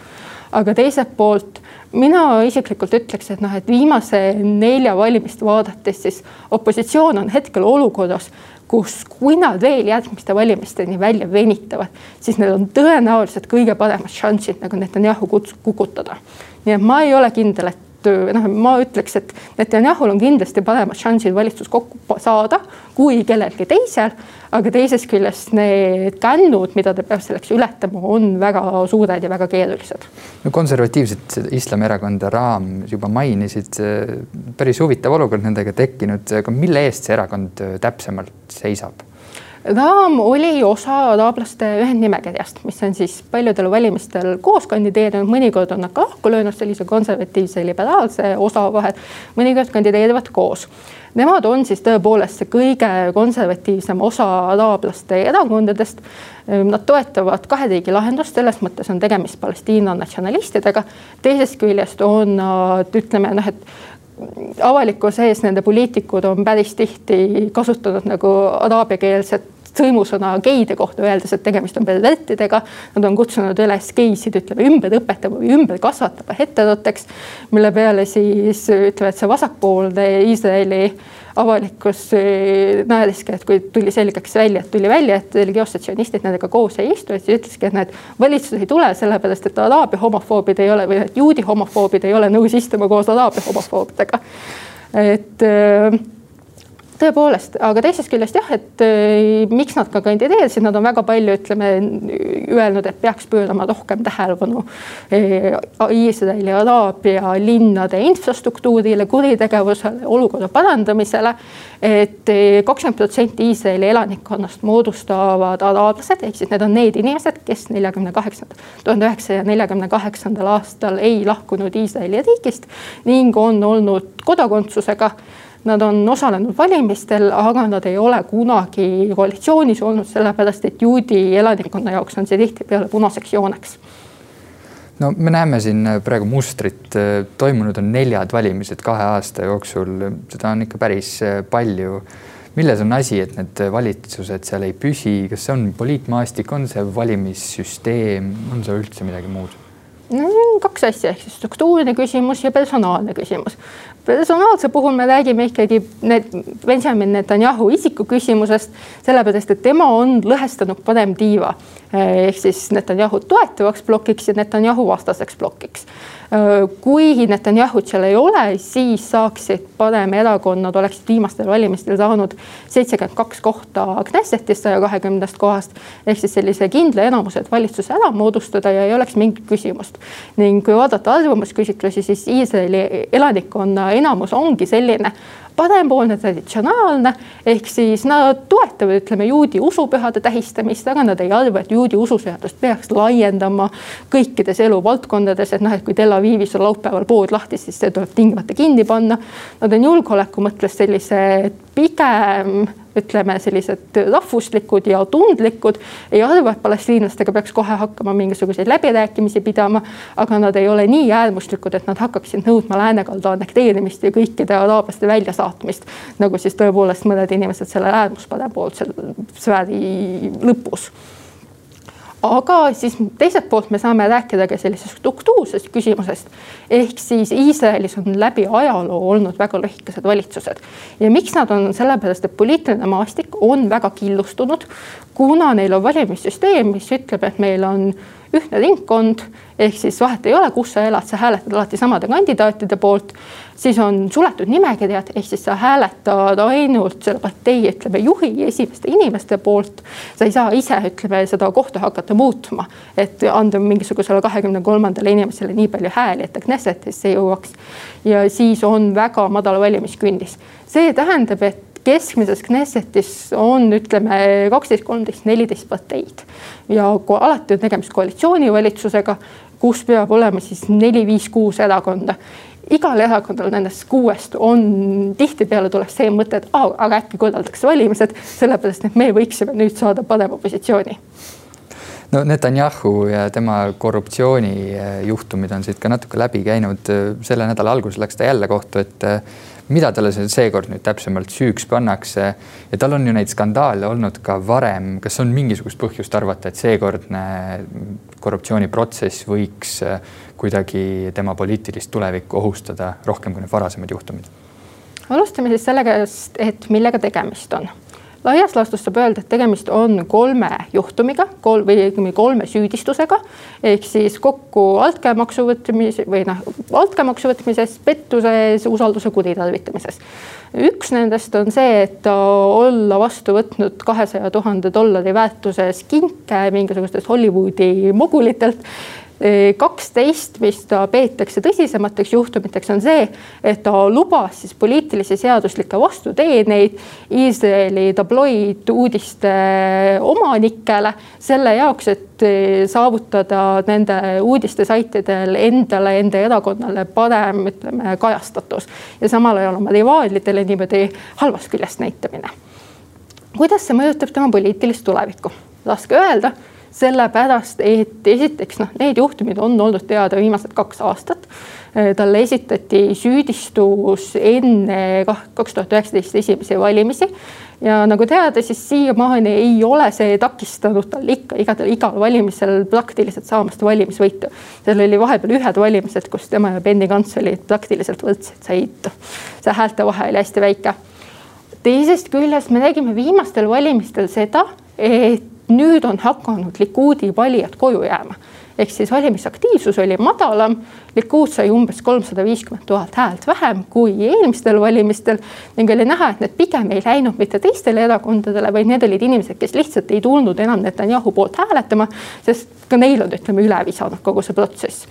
aga 0.52 0.74
teiselt 0.74 1.18
poolt 1.18 1.60
mina 1.98 2.24
isiklikult 2.48 2.94
ütleks, 2.98 3.32
et 3.34 3.42
noh, 3.44 3.54
et 3.58 3.68
viimase 3.70 4.20
nelja 4.44 4.96
valimist 4.98 5.42
vaadates 5.46 6.04
siis 6.06 6.22
opositsioon 6.52 7.24
on 7.24 7.32
hetkel 7.34 7.66
olukorras, 7.66 8.30
kus, 8.68 9.00
kui 9.08 9.38
nad 9.40 9.62
veel 9.62 9.88
järgmiste 9.88 10.36
valimisteni 10.36 11.00
välja 11.00 11.28
venitavad, 11.32 11.94
siis 12.22 12.38
neil 12.38 12.56
on 12.58 12.68
tõenäoliselt 12.74 13.48
kõige 13.52 13.76
paremad 13.80 14.12
šansid 14.12 14.62
nagu 14.64 14.80
Netanyahu 14.80 15.30
kukutada. 15.64 16.18
nii 16.66 16.76
et 16.76 16.82
ma 16.82 17.02
ei 17.02 17.14
ole 17.16 17.32
kindel, 17.32 17.72
et 17.72 17.87
noh, 18.06 18.48
ma 18.54 18.78
ütleks, 18.84 19.18
et 19.20 19.34
Netanyahul 19.58 20.14
on 20.14 20.20
kindlasti 20.22 20.64
paremad 20.66 21.00
šansid 21.00 21.36
valitsus 21.36 21.70
kokku 21.72 22.20
saada 22.22 22.60
kui 22.96 23.24
kellelgi 23.28 23.68
teisel. 23.70 24.14
aga 24.58 24.72
teisest 24.72 25.10
küljest 25.12 25.50
need 25.58 26.22
kännud, 26.24 26.72
mida 26.78 26.94
ta 26.96 27.04
peab 27.04 27.20
selleks 27.22 27.52
ületama, 27.52 28.00
on 28.00 28.38
väga 28.40 28.62
suured 28.88 29.24
ja 29.24 29.30
väga 29.30 29.48
keerulised. 29.52 30.08
no 30.44 30.52
konservatiivset 30.52 31.52
islamierakonda 31.52 32.30
Raam 32.30 32.72
juba 32.88 33.10
mainisid, 33.12 33.82
päris 34.58 34.80
huvitav 34.80 35.18
olukord 35.20 35.44
nendega 35.44 35.74
tekkinud, 35.74 36.32
aga 36.42 36.52
mille 36.52 36.88
eest 36.88 37.10
see 37.10 37.18
erakond 37.18 37.64
täpsemalt 37.82 38.58
seisab? 38.62 39.04
Raam 39.66 40.20
oli 40.20 40.64
osa 40.64 40.98
araablaste 41.12 41.66
ühendnimekirjast, 41.82 42.60
mis 42.64 42.84
on 42.84 42.94
siis 42.96 43.24
paljudel 43.32 43.72
valimistel 43.72 44.38
koos 44.42 44.68
kandideerinud, 44.70 45.28
mõnikord 45.30 45.74
on 45.74 45.82
nad 45.84 45.94
ka 45.94 46.06
lahku 46.06 46.32
löönud 46.32 46.56
sellise 46.56 46.86
konservatiivse 46.86 47.66
liberaalse 47.66 48.36
osa 48.38 48.68
vahel, 48.74 48.94
mõnikord 49.36 49.74
kandideerivad 49.74 50.30
koos. 50.32 50.68
Nemad 51.18 51.46
on 51.50 51.66
siis 51.66 51.82
tõepoolest 51.82 52.38
see 52.38 52.50
kõige 52.52 52.90
konservatiivsem 53.14 54.02
osa 54.06 54.28
araablaste 54.54 55.24
erakondadest. 55.32 56.04
Nad 56.48 56.86
toetavad 56.88 57.48
kahe 57.50 57.66
riigi 57.72 57.92
lahendust, 57.92 58.38
selles 58.38 58.62
mõttes 58.64 58.88
on 58.94 59.02
tegemist 59.02 59.40
Palestiina 59.42 59.96
natsionalistidega. 59.98 60.84
teisest 61.22 61.58
küljest 61.60 62.02
on 62.06 62.36
nad 62.38 62.96
ütleme 62.96 63.34
noh, 63.34 63.48
et 63.48 63.97
avalikkuse 64.64 65.28
ees 65.30 65.44
nende 65.46 65.62
poliitikud 65.62 66.26
on 66.26 66.44
päris 66.46 66.74
tihti 66.76 67.50
kasutanud 67.54 68.08
nagu 68.10 68.32
araabiakeelset 68.66 69.54
sõimusõna 69.78 70.32
geide 70.42 70.76
kohta, 70.78 71.04
öeldes, 71.06 71.34
et 71.36 71.44
tegemist 71.46 71.78
on 71.78 71.86
pervertidega. 71.86 72.62
Nad 72.96 73.06
on 73.06 73.18
kutsunud 73.18 73.60
üles 73.62 73.92
geisid, 73.98 74.40
ütleme 74.40 74.66
ümber 74.72 74.96
õpetama 74.98 75.42
või 75.42 75.54
ümber 75.54 75.78
kasvatama 75.84 76.34
heteroteks, 76.40 77.06
mille 77.54 77.72
peale 77.76 78.08
siis 78.10 78.64
ütleme, 78.74 79.12
et 79.12 79.22
see 79.22 79.30
vasakpoolne 79.30 80.08
Iisraeli 80.32 80.82
avalikkus 81.38 82.04
naeriski, 82.90 83.36
et 83.36 83.46
kui 83.48 83.60
tuli 83.74 83.94
selgeks 83.94 84.36
välja, 84.40 84.64
et 84.64 84.72
tuli 84.74 84.90
välja, 84.90 85.20
et 85.22 85.36
religioossed 85.38 85.86
sionistid 85.86 86.26
nendega 86.26 86.50
koos 86.52 86.80
ei 86.82 86.92
istu, 86.96 87.18
siis 87.18 87.40
ütleski, 87.40 87.70
et 87.70 87.78
näed, 87.78 87.94
valitsus 88.20 88.58
ei 88.58 88.70
tule 88.70 88.90
sellepärast, 88.98 89.50
et 89.50 89.62
araabia 89.62 90.02
homofoobid 90.02 90.62
ei 90.64 90.72
ole 90.74 90.88
või 90.90 91.02
et 91.06 91.18
juudi 91.18 91.46
homofoobid 91.48 92.10
ei 92.10 92.18
ole 92.18 92.32
nõus 92.34 92.58
istuma 92.58 92.90
koos 92.92 93.10
araabia 93.14 93.46
homofoobidega. 93.48 94.22
et 94.98 95.46
äh, 95.46 96.00
tõepoolest, 97.02 97.58
aga 97.64 97.82
teisest 97.86 98.10
küljest 98.12 98.38
jah, 98.38 98.48
et 98.56 98.84
äh, 98.84 99.46
miks 99.54 99.78
nad 99.78 99.90
ka 99.94 100.02
kandideerisid, 100.06 100.64
nad 100.66 100.76
on 100.78 100.86
väga 100.88 101.04
palju, 101.08 101.36
ütleme, 101.40 101.72
öelnud, 102.54 102.86
et 102.90 103.00
peaks 103.02 103.28
pöörama 103.32 103.68
rohkem 103.70 104.04
tähelepanu 104.06 104.64
äh, 105.14 105.58
Iisraeli, 105.94 106.52
Araabia 106.54 107.36
linnade 107.42 108.02
infrastruktuurile, 108.10 109.06
kuritegevusele, 109.10 110.06
olukorra 110.06 110.50
parandamisele. 110.52 111.34
Et 111.82 112.30
äh, 112.34 112.64
kakskümmend 112.66 112.98
protsenti 112.98 113.52
Iisraeli 113.52 113.92
elanikkonnast 113.94 114.64
moodustavad 114.66 115.62
araablased, 115.62 116.24
ehk 116.26 116.38
siis 116.40 116.52
need 116.52 116.66
on 116.66 116.74
need 116.74 116.98
inimesed, 117.00 117.44
kes 117.46 117.68
neljakümne 117.74 118.14
kaheksanda, 118.16 118.58
tuhande 118.84 119.10
üheksasaja 119.10 119.46
neljakümne 119.48 119.90
kaheksandal 119.92 120.56
aastal 120.58 120.98
ei 121.02 121.22
lahkunud 121.26 121.76
Iisraeli 121.76 122.24
riigist 122.26 122.66
ning 123.06 123.38
on 123.38 123.62
olnud 123.64 124.26
kodakondsusega 124.26 125.12
Nad 125.68 125.82
on 125.82 126.02
osalenud 126.10 126.56
valimistel, 126.58 127.32
aga 127.34 127.68
nad 127.68 127.86
ei 127.90 127.98
ole 128.00 128.22
kunagi 128.30 129.10
koalitsioonis 129.16 129.82
olnud, 129.84 130.08
sellepärast 130.08 130.68
et 130.70 130.82
juudi 130.82 131.22
elanikkonna 131.38 131.98
jaoks 131.98 132.20
on 132.22 132.28
see 132.30 132.40
tihtipeale 132.40 132.88
punaseks 132.92 133.34
jooneks 133.34 133.80
no 135.00 135.12
me 135.18 135.32
näeme 135.34 135.60
siin 135.62 135.86
praegu 136.04 136.26
mustrit, 136.30 136.96
toimunud 137.38 137.78
on 137.78 137.92
neljad 137.94 138.34
valimised 138.34 138.82
kahe 138.86 139.12
aasta 139.18 139.46
jooksul, 139.46 139.94
seda 140.32 140.54
on 140.56 140.66
ikka 140.68 140.82
päris 140.82 141.20
palju. 141.52 142.02
milles 142.58 142.80
on 142.82 142.94
asi, 142.94 143.20
et 143.22 143.36
need 143.38 143.60
valitsused 143.72 144.48
seal 144.48 144.64
ei 144.66 144.74
püsi, 144.74 145.28
kas 145.30 145.44
see 145.46 145.54
on 145.54 145.68
poliitmaastik, 145.78 146.52
on 146.52 146.66
see 146.68 146.82
valimissüsteem, 146.96 148.32
on 148.54 148.64
see 148.66 148.80
üldse 148.80 149.06
midagi 149.06 149.30
muud? 149.30 149.54
no 150.08 150.30
kaks 150.64 150.88
asja 150.88 151.12
ehk 151.12 151.22
siis 151.26 151.36
struktuurne 151.36 151.94
küsimus 151.94 152.42
ja 152.46 152.52
personaalne 152.56 153.14
küsimus 153.14 153.58
personaalse 154.08 154.70
puhul 154.70 154.96
me 154.96 155.06
räägime 155.06 155.46
ikkagi 155.52 155.82
need 156.02 156.32
Benjamin 156.66 157.14
Netanyahu 157.14 157.70
isiku 157.76 158.06
küsimusest, 158.08 158.72
sellepärast 159.06 159.52
et 159.52 159.62
tema 159.62 159.90
on 160.00 160.22
lõhestanud 160.24 160.80
parem 160.88 161.16
tiiva 161.16 161.54
ehk 161.94 162.40
siis 162.40 162.70
Netanyahu 162.76 163.20
toetavaks 163.20 163.84
plokiks 163.88 164.32
ja 164.32 164.38
Netanyahu 164.40 164.88
vastaseks 164.88 165.36
plokiks 165.36 165.86
kui 166.82 167.28
Netanyahut 167.28 167.88
seal 167.88 168.04
ei 168.04 168.16
ole, 168.16 168.58
siis 168.60 169.06
saaksid 169.12 169.64
paremerakonnad, 169.78 170.76
oleksid 170.76 171.08
viimastel 171.08 171.48
valimistel 171.48 171.98
saanud 171.98 172.34
seitsekümmend 172.70 173.16
kaks 173.16 173.42
kohta 173.42 173.86
Knessetis 174.10 174.64
saja 174.64 174.82
kahekümnendast 174.84 175.38
kohast. 175.38 175.72
ehk 176.08 176.20
siis 176.20 176.34
sellise 176.34 176.70
kindla 176.70 177.08
enamuse, 177.08 177.40
et 177.40 177.52
valitsuse 177.52 177.94
ära 177.94 178.12
moodustada 178.12 178.72
ja 178.72 178.84
ei 178.86 178.94
oleks 178.94 179.16
mingit 179.16 179.46
küsimust. 179.48 179.98
ning 180.38 180.66
kui 180.66 180.76
vaadata 180.76 181.14
arvamusküsitlusi, 181.14 182.02
siis 182.02 182.28
Iisraeli 182.28 183.08
elanikkonna 183.12 183.92
enamus 183.98 184.34
ongi 184.34 184.66
selline 184.70 185.12
parempoolne, 185.58 186.18
traditsionaalne, 186.22 187.14
ehk 187.46 187.68
siis 187.70 188.06
nad 188.06 188.46
toetavad, 188.50 189.02
ütleme, 189.02 189.26
juudi 189.26 189.62
usupühade 189.64 190.22
tähistamist, 190.22 190.88
aga 190.88 191.04
nad 191.08 191.22
ei 191.24 191.32
arva, 191.34 191.64
et 191.64 191.72
juudi 191.74 191.98
ususeadust 191.98 192.60
peaks 192.62 192.92
laiendama 192.94 193.70
kõikides 194.14 194.62
eluvaldkondades, 194.68 195.56
et 195.58 195.66
noh, 195.66 195.74
et 195.74 195.86
kui 195.86 195.98
Tel 195.98 196.14
Avivis 196.14 196.56
on 196.56 196.68
laupäeval 196.68 197.08
pood 197.10 197.34
lahti, 197.34 197.58
siis 197.58 197.80
see 197.80 197.94
tuleb 197.94 198.14
tingimata 198.16 198.58
kinni 198.58 198.86
panna. 198.88 199.18
Nad 199.62 199.74
on 199.74 199.90
julgeoleku 199.90 200.46
mõttes 200.46 200.78
sellised 200.78 201.64
pigem 201.76 202.68
ütleme, 202.98 203.40
sellised 203.40 203.98
rahvuslikud 204.12 204.88
ja 204.90 205.06
tundlikud, 205.06 205.78
ei 206.12 206.24
arva, 206.24 206.52
et 206.52 206.62
palestiinlastega 206.62 207.32
peaks 207.36 207.54
kohe 207.54 207.78
hakkama 207.78 208.14
mingisuguseid 208.18 208.68
läbirääkimisi 208.68 209.42
pidama, 209.46 209.82
aga 210.18 210.40
nad 210.40 210.56
ei 210.56 210.70
ole 210.70 210.88
nii 210.88 211.12
äärmuslikud, 211.12 211.78
et 211.78 211.88
nad 211.88 212.00
hakkaksid 212.02 212.48
nõudma 212.48 212.80
läänekalda 212.82 213.36
annekteerimist 213.36 214.04
ja 214.04 214.14
kõikide 214.16 214.58
araablaste 214.58 215.08
väljasaatmist, 215.08 215.47
nagu 216.20 216.38
siis 216.42 216.56
tõepoolest 216.58 217.06
mõned 217.10 217.32
inimesed 217.32 217.70
sellel 217.70 217.94
äärmusparempoolsel 218.04 218.94
sfääri 219.38 220.32
lõpus. 220.42 220.90
Aga 222.26 222.74
siis 222.74 222.96
teiselt 223.18 223.46
poolt 223.50 223.70
me 223.70 223.78
saame 223.78 224.08
rääkida 224.10 224.48
ka 224.50 224.58
sellisest 224.58 224.98
struktuursest 224.98 225.70
küsimusest. 225.70 226.28
ehk 226.70 227.00
siis 227.00 227.32
Iisraelis 227.32 227.98
on 227.98 228.20
läbi 228.20 228.48
ajaloo 228.50 229.10
olnud 229.12 229.38
väga 229.40 229.60
lõhikesed 229.62 230.04
valitsused. 230.04 230.58
Ja 231.00 231.12
miks 231.12 231.36
nad 231.36 231.52
on, 231.52 231.74
sellepärast 231.74 232.26
et 232.26 232.38
poliitiline 232.38 232.90
maastik 232.90 233.38
on 233.42 233.70
väga 233.70 233.90
killustunud, 233.90 234.66
kuna 235.14 235.54
neil 235.54 235.74
on 235.74 235.84
valimissüsteem, 235.84 236.74
mis 236.74 236.90
ütleb, 236.92 237.24
et 237.24 237.40
meil 237.40 237.64
on 237.64 237.94
ühtne 238.34 238.60
ringkond 238.60 239.22
ehk 239.60 239.78
siis 239.78 240.00
vahet 240.02 240.26
ei 240.26 240.34
ole, 240.36 240.50
kus 240.52 240.74
sa 240.74 240.84
elad, 240.86 241.06
sa 241.08 241.18
hääletad 241.18 241.54
alati 241.54 241.78
samade 241.78 242.08
kandidaatide 242.08 242.76
poolt. 242.76 243.14
siis 243.56 243.80
on 243.80 244.12
suletud 244.14 244.48
nimekirjad, 244.48 245.10
ehk 245.16 245.26
siis 245.26 245.46
sa 245.46 245.56
hääletad 245.56 246.40
ainult 246.40 247.04
selle 247.04 247.20
partei, 247.20 247.64
ütleme 247.70 248.00
juhi 248.00 248.44
esimeste 248.46 248.92
inimeste 248.92 249.38
poolt. 249.38 249.84
sa 250.16 250.26
ei 250.26 250.32
saa 250.32 250.52
ise, 250.52 250.78
ütleme 250.92 251.26
seda 251.26 251.52
kohta 251.52 251.80
hakata 251.80 252.14
muutma, 252.14 252.66
et 252.98 253.24
anda 253.32 253.60
mingisugusele 253.60 254.22
kahekümne 254.22 254.62
kolmandale 254.62 255.12
inimesele 255.12 255.54
nii 255.54 255.68
palju 255.68 255.94
hääli, 255.96 256.24
et 256.24 256.34
ta 256.34 256.42
Knessetisse 256.42 257.14
jõuaks. 257.14 257.54
ja 258.06 258.30
siis 258.30 258.64
on 258.64 258.96
väga 258.96 259.30
madal 259.30 259.60
valimiskünnis, 259.60 260.38
see 260.68 260.94
tähendab, 260.94 261.42
et 261.44 261.64
keskmises 261.88 262.44
Knessetis 262.44 263.12
on, 263.38 263.70
ütleme 263.78 264.20
kaksteist, 264.52 264.84
kolmteist, 264.88 265.26
neliteist 265.30 265.68
parteid. 265.70 266.26
Ja 266.70 266.90
alati 266.92 267.56
on 267.56 267.64
tegemist 267.64 267.94
koalitsioonivalitsusega, 267.96 269.16
kus 269.62 269.86
peab 269.88 270.12
olema 270.12 270.44
siis 270.44 270.68
neli, 270.70 271.06
viis, 271.08 271.30
kuus 271.34 271.62
erakonda. 271.64 272.18
Igal 272.74 273.00
erakonnal 273.00 273.52
nendest 273.54 273.86
kuuest 273.88 274.36
on, 274.44 274.62
tihtipeale 275.18 275.72
tuleb 275.72 275.92
see 275.92 276.10
mõte, 276.12 276.42
et 276.42 276.50
aa, 276.52 276.74
aga 276.84 277.00
äkki 277.00 277.20
korraldatakse 277.22 277.70
valimised, 277.70 278.16
sellepärast 278.36 278.90
et 278.90 278.98
me 279.00 279.08
võiksime 279.16 279.56
nüüd 279.56 279.78
saada 279.80 280.04
parema 280.04 280.40
positsiooni. 280.42 280.98
No 282.12 282.24
Netanyahu 282.24 283.08
ja 283.12 283.26
tema 283.32 283.74
korruptsioonijuhtumid 283.78 285.52
on 285.52 285.64
siit 285.64 285.80
ka 285.80 285.92
natuke 285.92 286.20
läbi 286.20 286.44
käinud. 286.44 286.92
selle 287.22 287.48
nädala 287.48 287.72
alguses 287.72 288.00
läks 288.00 288.16
ta 288.16 288.24
jälle 288.24 288.48
kohtu 288.48 288.80
ette 288.80 289.22
mida 289.74 289.92
talle 289.92 290.12
seekord 290.16 290.70
nüüd 290.72 290.84
täpsemalt 290.86 291.32
süüks 291.34 291.68
pannakse. 291.70 292.28
Ja 292.72 292.80
tal 292.80 292.96
on 292.98 293.08
ju 293.08 293.14
neid 293.16 293.32
skandaale 293.32 293.88
olnud 293.88 294.22
ka 294.24 294.38
varem, 294.48 294.98
kas 295.04 295.20
on 295.24 295.34
mingisugust 295.36 295.80
põhjust 295.82 296.16
arvata, 296.18 296.52
et 296.52 296.60
seekordne 296.60 297.24
korruptsiooniprotsess 298.24 299.28
võiks 299.28 299.80
äh, 299.86 300.00
kuidagi 300.38 301.14
tema 301.16 301.36
poliitilist 301.36 301.92
tulevikku 301.92 302.40
ohustada 302.40 302.96
rohkem 303.06 303.36
kui 303.36 303.44
need 303.44 303.52
varasemad 303.52 303.92
juhtumid? 303.92 304.30
alustame 305.08 305.48
siis 305.54 305.64
sellega, 305.64 305.94
et 306.44 306.66
millega 306.74 307.00
tegemist 307.00 307.54
on 307.56 307.70
laias 308.28 308.56
laastus 308.56 308.84
saab 308.84 309.00
öelda, 309.02 309.24
et 309.24 309.30
tegemist 309.32 309.70
on 309.74 310.02
kolme 310.10 310.50
juhtumiga, 310.74 311.28
kolm 311.42 311.68
või 311.68 311.80
õigemini 311.86 312.14
kolme 312.16 312.48
süüdistusega 312.50 313.20
ehk 313.64 313.88
siis 313.88 314.20
kokku 314.24 314.66
altkäemaksu 314.84 315.48
võtmise 315.48 316.06
või 316.10 316.26
noh, 316.28 316.44
altkäemaksu 316.82 317.32
võtmises, 317.32 317.78
pettuses, 317.86 318.68
usalduse 318.70 319.12
kuritarvitamises. 319.16 320.00
üks 320.68 320.92
nendest 320.96 321.36
on 321.40 321.52
see, 321.56 321.82
et 321.88 322.08
olla 322.12 323.00
vastu 323.00 323.36
võtnud 323.38 323.84
kahesaja 323.86 324.32
tuhande 324.32 324.72
dollari 324.74 325.14
väärtuses 325.14 325.84
kinke 325.88 326.48
mingisugustest 326.52 327.10
Hollywoodi 327.10 327.94
mogulitelt 327.94 328.64
kaksteist, 329.58 330.38
mis 330.44 330.60
ta 330.70 330.84
peetakse 330.92 331.42
tõsisemateks 331.42 332.12
juhtumiteks, 332.14 332.70
on 332.70 332.82
see, 332.86 333.08
et 333.44 333.64
ta 333.66 333.72
lubas 333.90 334.44
siis 334.44 334.54
poliitilisi 334.54 335.18
seaduslikke 335.18 335.80
vastuteeneid 335.82 336.78
Iisraeli 337.18 337.94
tabloiduudiste 337.98 339.32
omanikele 340.06 340.94
selle 341.20 341.56
jaoks, 341.58 341.88
et 341.88 342.26
saavutada 342.70 343.64
nende 343.68 343.98
uudistesaitidel 344.22 345.36
endale, 345.40 345.96
enda 346.00 346.22
erakonnale 346.28 346.86
parem, 346.86 347.48
ütleme, 347.50 347.96
kajastatus 348.02 348.70
ja 349.02 349.10
samal 349.10 349.42
ajal 349.42 349.58
oma 349.58 349.74
rivaalidele 349.74 350.44
niimoodi 350.46 350.84
halvast 351.24 351.50
küljest 351.54 351.82
näitamine. 351.82 352.30
kuidas 353.38 353.66
see 353.66 353.78
mõjutab 353.78 354.14
tema 354.14 354.30
poliitilist 354.34 354.86
tulevikku? 354.86 355.34
raske 355.66 355.98
öelda 355.98 356.32
sellepärast, 356.78 357.62
et 357.66 358.08
esiteks 358.08 358.62
noh, 358.62 358.74
need 358.80 359.00
juhtumid 359.02 359.40
on 359.42 359.58
olnud 359.62 359.88
teada 359.90 360.20
viimased 360.20 360.54
kaks 360.58 360.82
aastat. 360.86 361.28
talle 361.98 362.20
esitati 362.26 362.96
süüdistus 362.98 364.16
enne 364.18 365.06
kaks 365.06 365.54
tuhat 365.54 365.74
üheksateist 365.76 366.16
esimesi 366.16 366.56
valimisi 366.60 367.06
ja 367.62 367.86
nagu 367.90 368.06
teada, 368.06 368.42
siis 368.42 368.70
siiamaani 368.70 369.30
ei 369.30 369.64
ole 369.64 369.92
see 369.92 370.18
takistanud 370.22 370.90
tal 370.90 371.10
ikka 371.10 371.38
igatahes 371.42 371.74
igal 371.74 372.00
valimisel 372.00 372.66
praktiliselt 372.70 373.26
saamast 373.30 373.62
valimisvõitu. 373.64 374.32
seal 374.66 374.84
oli 374.88 375.00
vahepeal 375.00 375.38
ühed 375.38 375.62
valimised, 375.62 376.10
kus 376.10 376.30
tema 376.30 376.56
ja 376.56 376.62
Benny 376.62 376.88
Gantz 376.88 377.18
olid 377.18 377.46
praktiliselt 377.50 378.04
võrdsed, 378.06 378.42
said, 378.46 378.92
see 379.42 379.58
häälte 379.62 379.86
vahe 379.86 380.10
oli 380.12 380.22
hästi 380.22 380.42
väike. 380.42 380.74
teisest 381.64 382.10
küljest 382.14 382.50
me 382.50 382.62
nägime 382.64 382.96
viimastel 382.96 383.50
valimistel 383.50 384.08
seda, 384.08 384.46
et 384.78 385.37
nüüd 385.48 385.86
on 385.88 386.00
hakanud 386.00 386.60
Likudi 386.60 387.14
valijad 387.16 387.56
koju 387.58 387.84
jääma 387.84 388.16
ehk 388.58 388.72
siis 388.72 388.92
valimisaktiivsus 388.92 389.80
oli 389.80 389.98
madalam. 389.98 390.56
Likud 390.96 391.30
sai 391.30 391.50
umbes 391.54 391.82
kolmsada 391.82 392.24
viiskümmend 392.26 392.66
tuhat 392.66 392.96
häält 392.98 393.28
vähem 393.28 393.64
kui 393.70 393.94
eelmistel 394.08 394.60
valimistel 394.62 395.20
ning 395.58 395.70
oli 395.72 395.86
näha, 395.86 396.10
et 396.10 396.24
need 396.24 396.34
pigem 396.38 396.72
ei 396.72 396.82
läinud 396.86 397.20
mitte 397.22 397.40
teistele 397.40 397.84
erakondadele, 397.86 398.54
vaid 398.54 398.72
need 398.72 398.84
olid 398.88 399.06
inimesed, 399.06 399.38
kes 399.38 399.54
lihtsalt 399.56 399.92
ei 399.92 400.02
tulnud 400.02 400.40
enam 400.40 400.66
Netanyahu 400.66 401.12
poolt 401.12 401.38
hääletama, 401.38 401.88
sest 402.26 402.66
ka 402.70 402.82
neil 402.82 403.06
on, 403.06 403.14
ütleme, 403.14 403.46
üle 403.46 403.62
visanud 403.70 404.02
kogu 404.04 404.26
see 404.26 404.38
protsess 404.38 404.90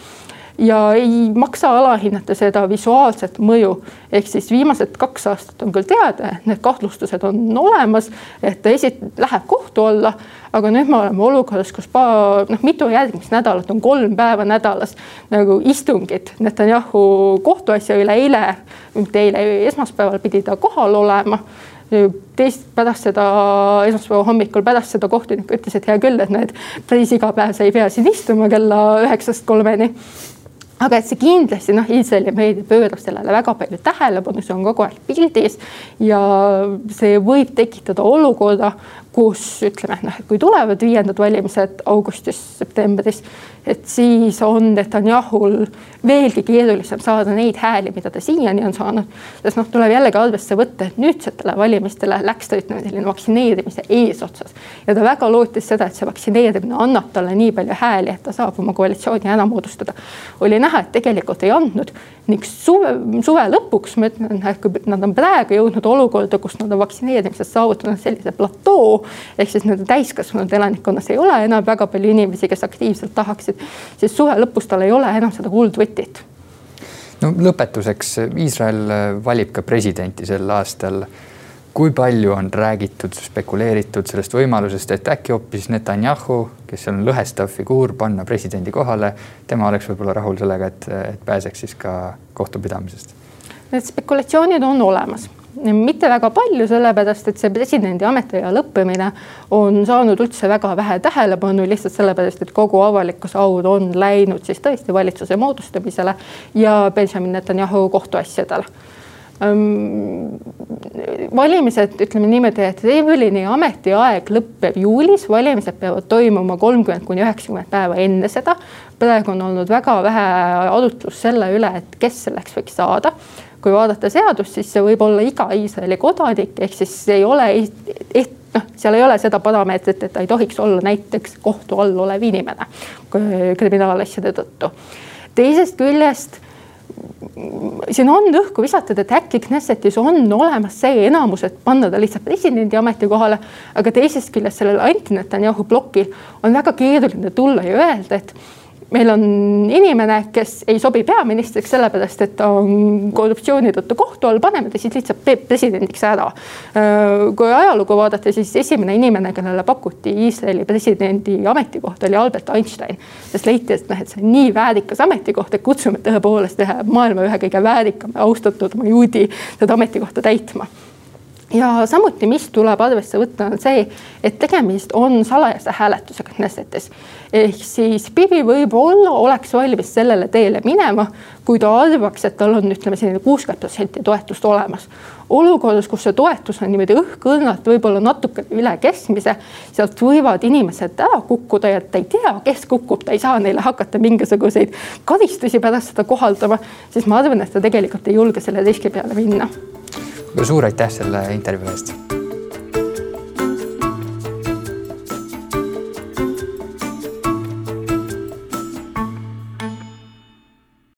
ja 0.58 0.94
ei 0.94 1.30
maksa 1.34 1.78
alahinnata 1.78 2.34
seda 2.34 2.68
visuaalset 2.68 3.38
mõju. 3.38 3.76
ehk 4.12 4.26
siis 4.26 4.50
viimased 4.50 4.96
kaks 4.98 5.26
aastat 5.26 5.62
on 5.62 5.72
küll 5.72 5.84
teada, 5.84 6.30
et 6.36 6.46
need 6.46 6.60
kahtlustused 6.64 7.24
on 7.24 7.58
olemas, 7.58 8.10
et 8.42 8.62
ta 8.62 8.72
esi-, 8.72 8.94
läheb 9.18 9.46
kohtu 9.46 9.84
alla, 9.84 10.12
aga 10.52 10.70
nüüd 10.72 10.88
me 10.88 10.96
oleme 10.96 11.22
olukorras, 11.22 11.72
kus 11.72 11.88
pa-, 11.92 12.46
noh, 12.48 12.62
mitu 12.62 12.88
järgmist 12.88 13.34
nädalat 13.34 13.70
on 13.70 13.80
kolm 13.80 14.16
päeva 14.16 14.44
nädalas 14.44 14.96
nagu 15.30 15.60
istungid. 15.64 16.32
Netanyahu 16.40 17.40
kohtuasja 17.44 17.98
üle, 18.00 18.14
eile, 18.14 18.44
mitte 18.94 19.26
eile, 19.26 19.46
esmaspäeval 19.66 20.22
pidi 20.24 20.42
ta 20.46 20.56
kohal 20.56 20.94
olema. 20.94 21.42
Teist 22.36 22.64
pärast 22.74 23.04
seda 23.06 23.26
esmaspäeva 23.86 24.24
hommikul 24.26 24.64
pärast 24.66 24.96
seda 24.96 25.08
kohtunik 25.08 25.52
ütles, 25.54 25.76
et 25.76 25.84
hea 25.86 26.00
küll, 26.02 26.18
et 26.22 26.32
need 26.34 26.56
päris 26.88 27.12
iga 27.14 27.30
päev 27.36 27.52
sa 27.54 27.66
ei 27.66 27.74
pea 27.74 27.86
siin 27.92 28.08
istuma 28.10 28.48
kella 28.50 28.80
üheksast 29.04 29.44
kolmeni 29.46 29.92
aga 30.82 30.98
et 31.00 31.08
see 31.08 31.18
kindlasti 31.20 31.74
noh, 31.76 31.88
Iisraeli 31.88 32.34
meedia 32.36 32.66
pöörab 32.68 33.00
sellele 33.00 33.32
väga 33.32 33.54
palju 33.56 33.78
tähelepanu, 33.84 34.44
see 34.44 34.54
on 34.56 34.64
kogu 34.66 34.84
aeg 34.84 34.98
pildis 35.08 35.58
ja 36.02 36.20
see 36.98 37.16
võib 37.22 37.54
tekitada 37.56 38.04
olukorda, 38.04 38.72
kus 39.16 39.42
ütleme, 39.64 39.96
noh, 40.04 40.16
et 40.20 40.26
kui 40.28 40.38
tulevad 40.40 40.82
viiendad 40.84 41.16
valimised 41.18 41.80
augustis-septembris, 41.88 43.22
et 43.66 43.86
siis 43.88 44.36
on 44.44 44.74
Netanyahul 44.76 45.62
veelgi 46.06 46.42
keerulisem 46.46 47.00
saada 47.02 47.32
neid 47.34 47.56
hääli, 47.58 47.94
mida 47.96 48.12
ta 48.12 48.20
siiani 48.20 48.64
on 48.66 48.74
saanud. 48.76 49.08
sest 49.42 49.56
noh, 49.56 49.66
tuleb 49.72 49.94
jällegi 49.94 50.20
arvesse 50.20 50.58
võtta, 50.58 50.90
et 50.90 50.98
nüüdsetele 51.00 51.56
valimistele 51.56 52.18
läks 52.28 52.52
ta 52.52 52.60
ütleme 52.60 52.84
selline 52.84 53.06
vaktsineerimise 53.08 53.86
eesotsas 53.88 54.52
ja 54.86 54.94
ta 54.94 55.06
väga 55.08 55.30
lootis 55.32 55.68
seda, 55.72 55.88
et 55.88 55.96
see 55.96 56.06
vaktsineerimine 56.06 56.76
annab 56.84 57.08
talle 57.16 57.32
nii 57.34 57.56
palju 57.56 57.80
hääli, 57.80 58.12
et 58.12 58.22
ta 58.22 58.36
saab 58.36 58.60
oma 58.60 58.76
koalitsiooni 58.76 59.32
ära 59.32 59.48
moodustada. 59.48 59.96
oli 60.40 60.60
näha, 60.60 60.84
et 60.84 60.92
tegelikult 60.92 61.42
ei 61.42 61.54
andnud 61.56 61.94
ning 62.26 62.44
suve, 62.44 62.92
suve 63.24 63.48
lõpuks 63.50 63.96
ma 63.96 64.10
ütlen, 64.10 64.42
et 64.44 64.60
kui 64.60 64.86
nad 64.90 65.02
on 65.02 65.14
praegu 65.14 65.56
jõudnud 65.56 65.86
olukorda, 65.86 66.38
kus 66.42 66.58
nad 66.60 66.72
on 66.72 66.84
vaktsineerimisest 66.84 67.52
saavutanud 67.54 68.00
sellise 68.02 68.32
platoo 68.36 69.05
ehk 69.38 69.50
siis 69.50 69.66
nende 69.68 69.84
täiskasvanud 69.88 70.52
elanikkonnas 70.52 71.10
ei 71.10 71.18
ole 71.18 71.42
enam 71.44 71.66
väga 71.66 71.86
palju 71.90 72.14
inimesi, 72.14 72.48
kes 72.48 72.64
aktiivselt 72.64 73.14
tahaksid, 73.14 73.60
siis 74.00 74.16
suve 74.16 74.38
lõpus 74.40 74.68
tal 74.70 74.86
ei 74.86 74.92
ole 74.92 75.10
enam 75.18 75.34
seda 75.34 75.52
kuldvõtit 75.52 76.24
no 77.22 77.32
lõpetuseks, 77.48 78.18
Iisrael 78.36 78.82
valib 79.24 79.54
ka 79.56 79.64
presidenti 79.66 80.26
sel 80.26 80.50
aastal. 80.50 81.04
kui 81.76 81.90
palju 81.92 82.30
on 82.32 82.46
räägitud, 82.52 83.12
spekuleeritud 83.12 84.06
sellest 84.08 84.32
võimalusest, 84.32 84.94
et 84.94 85.08
äkki 85.12 85.34
hoopis 85.34 85.66
Netanyahu, 85.68 86.38
kes 86.66 86.88
on 86.88 87.02
lõhestav 87.04 87.50
figuur, 87.52 87.92
panna 87.92 88.24
presidendi 88.24 88.72
kohale, 88.72 89.10
tema 89.46 89.68
oleks 89.68 89.90
võib-olla 89.90 90.14
rahul 90.16 90.38
sellega, 90.40 90.70
et, 90.72 90.88
et 90.88 91.20
pääseks 91.24 91.60
siis 91.60 91.74
ka 91.76 92.14
kohtupidamisest? 92.32 93.12
Need 93.74 93.84
spekulatsioonid 93.90 94.64
on 94.64 94.80
olemas 94.82 95.28
mitte 95.56 96.08
väga 96.10 96.30
palju, 96.34 96.66
sellepärast 96.68 97.28
et 97.30 97.40
see 97.40 97.52
presidendi 97.54 98.04
ametiaja 98.04 98.52
lõppemine 98.54 99.10
on 99.56 99.84
saanud 99.88 100.20
üldse 100.20 100.48
väga 100.50 100.74
vähe 100.76 100.98
tähelepanu 101.04 101.66
lihtsalt 101.68 101.96
sellepärast, 101.96 102.42
et 102.42 102.52
kogu 102.56 102.80
avalikkuse 102.84 103.38
aud 103.40 103.68
on 103.70 103.90
läinud 103.96 104.44
siis 104.44 104.60
tõesti 104.64 104.94
valitsuse 104.94 105.36
moodustamisele 105.40 106.14
ja 106.54 106.76
Benjamin 106.94 107.32
Netanyahu 107.38 107.88
kohtuasjadele 107.94 108.94
valimised, 111.36 111.98
ütleme 112.00 112.28
niimoodi, 112.30 112.62
et 112.64 112.80
Evelini 112.88 113.42
ametiaeg 113.44 114.30
lõpeb 114.32 114.78
juulis, 114.80 115.26
valimised 115.28 115.76
peavad 115.80 116.06
toimuma 116.08 116.56
kolmkümmend 116.60 117.04
kuni 117.04 117.24
üheksakümmend 117.24 117.68
päeva 117.70 117.98
enne 118.00 118.30
seda. 118.32 118.56
praegu 118.98 119.30
on 119.30 119.42
olnud 119.42 119.68
väga 119.68 120.02
vähe 120.02 120.22
arutlust 120.72 121.20
selle 121.20 121.50
üle, 121.52 121.68
et 121.76 121.98
kes 122.00 122.22
selleks 122.24 122.56
võiks 122.56 122.78
saada 122.78 123.12
kui 123.66 123.74
vaadata 123.74 124.06
seadust, 124.12 124.54
siis 124.54 124.68
see 124.70 124.82
võib 124.86 125.00
olla 125.02 125.24
iga 125.26 125.48
Iisraeli 125.50 125.98
kodanik, 125.98 126.54
ehk 126.62 126.74
siis 126.78 126.92
ei 127.10 127.24
ole 127.26 127.48
noh, 128.54 128.66
seal 128.78 128.94
ei 128.94 129.02
ole 129.02 129.18
seda 129.18 129.40
parameetrit, 129.42 130.06
et 130.06 130.12
ta 130.14 130.22
ei 130.22 130.30
tohiks 130.30 130.60
olla 130.62 130.78
näiteks 130.86 131.40
kohtu 131.42 131.80
all 131.82 131.98
olev 132.06 132.22
inimene 132.22 132.68
kriminaalasjade 133.58 134.32
tõttu. 134.36 134.70
teisest 135.34 135.76
küljest 135.80 136.38
siin 137.90 138.08
on 138.10 138.28
õhku 138.40 138.62
visatud, 138.62 138.98
et 139.02 139.12
äkki 139.12 139.40
Knessetis 139.48 139.98
on 139.98 140.20
olemas 140.32 140.78
see 140.80 141.06
enamus, 141.08 141.42
et 141.44 141.58
panna 141.64 141.90
ta 141.90 142.00
lihtsalt 142.00 142.24
presidendi 142.24 142.78
ametikohale, 142.78 143.38
aga 143.74 143.92
teisest 143.92 144.30
küljest 144.34 144.62
sellel 144.62 144.78
anti-Netanyahu 144.84 145.66
plokil 145.68 146.14
on 146.42 146.54
väga 146.56 146.72
keeruline 146.78 147.34
tulla 147.34 147.66
ja 147.66 147.76
öelda, 147.82 148.22
et 148.22 148.32
meil 148.90 149.10
on 149.10 149.22
inimene, 149.70 150.18
kes 150.32 150.64
ei 150.70 150.78
sobi 150.78 151.02
peaministriks 151.06 151.70
sellepärast, 151.74 152.22
et 152.22 152.36
ta 152.38 152.48
on 152.54 153.10
korruptsiooni 153.16 153.72
tõttu 153.74 153.96
kohtu 153.98 154.30
all, 154.30 154.40
paneme 154.42 154.70
ta 154.70 154.78
siis 154.78 154.94
lihtsalt 154.94 155.26
presidendiks 155.48 156.04
ära. 156.06 156.28
kui 157.36 157.52
ajalugu 157.52 157.96
vaadata, 157.98 158.32
siis 158.32 158.54
esimene 158.56 158.94
inimene, 158.94 159.32
kellele 159.36 159.64
pakuti 159.66 160.14
Iisraeli 160.26 160.64
presidendi 160.64 161.38
ametikoht 161.46 162.06
oli 162.06 162.16
Albert 162.16 162.50
Einstein, 162.54 162.98
sest 163.32 163.46
leiti, 163.46 163.74
et 163.74 163.88
noh, 163.90 164.00
et 164.00 164.12
see 164.12 164.22
on 164.22 164.32
nii 164.32 164.54
väärikas 164.54 165.02
ametikoht, 165.02 165.54
et 165.54 165.66
kutsume 165.66 166.02
tõepoolest 166.04 166.62
ühe 166.62 166.82
maailma 166.86 167.26
ühe 167.26 167.40
kõige 167.46 167.62
väärikama, 167.62 168.20
austatud 168.26 168.78
juudi 168.86 169.26
seda 169.58 169.74
ametikohta 169.74 170.22
täitma 170.22 170.70
ja 171.54 171.86
samuti, 171.86 172.26
mis 172.26 172.48
tuleb 172.52 172.80
arvesse 172.80 173.18
võtta, 173.20 173.50
on 173.50 173.60
see, 173.62 173.84
et 174.24 174.38
tegemist 174.38 174.92
on 174.98 175.20
salajase 175.24 175.74
hääletusega 175.78 176.34
Knessetis. 176.36 176.90
ehk 177.32 177.62
siis 177.62 178.10
Bibi 178.14 178.42
võib-olla 178.46 179.10
oleks 179.10 179.52
valmis 179.54 179.94
sellele 179.94 180.28
teele 180.28 180.60
minema, 180.64 181.06
kui 181.44 181.58
ta 181.58 181.70
arvaks, 181.80 182.24
et 182.24 182.36
tal 182.36 182.54
on, 182.58 182.72
ütleme 182.72 182.96
selline 182.96 183.18
kuuskümmend 183.22 183.60
protsenti 183.60 184.02
toetust 184.02 184.44
olemas. 184.44 184.88
olukorras, 185.30 185.88
kus 185.88 186.02
see 186.02 186.12
toetus 186.12 186.62
on 186.62 186.70
niimoodi 186.70 186.98
õhkõrnalt, 186.98 187.66
võib-olla 187.66 188.00
natuke 188.00 188.44
üle 188.50 188.76
keskmise, 188.82 189.36
sealt 189.72 190.02
võivad 190.02 190.44
inimesed 190.44 190.98
ära 190.98 191.20
kukkuda 191.28 191.68
ja 191.68 191.80
ta 191.80 191.98
ei 191.98 192.10
tea, 192.10 192.40
kes 192.44 192.66
kukub, 192.66 193.04
ta 193.04 193.12
ei 193.12 193.22
saa 193.22 193.38
neile 193.38 193.60
hakata 193.60 193.98
mingisuguseid 194.02 194.74
karistusi 195.04 195.62
pärast 195.62 195.94
seda 195.94 196.04
kohaldama, 196.04 196.58
siis 196.90 197.06
ma 197.06 197.22
arvan, 197.22 197.42
et 197.42 197.52
ta 197.52 197.60
tegelikult 197.62 198.08
ei 198.08 198.18
julge 198.18 198.40
selle 198.40 198.66
riski 198.66 198.90
peale 198.90 199.14
minna 199.14 199.50
suur 200.44 200.64
aitäh 200.64 200.90
selle 200.90 201.22
intervjuu 201.34 201.70
eest 201.70 201.94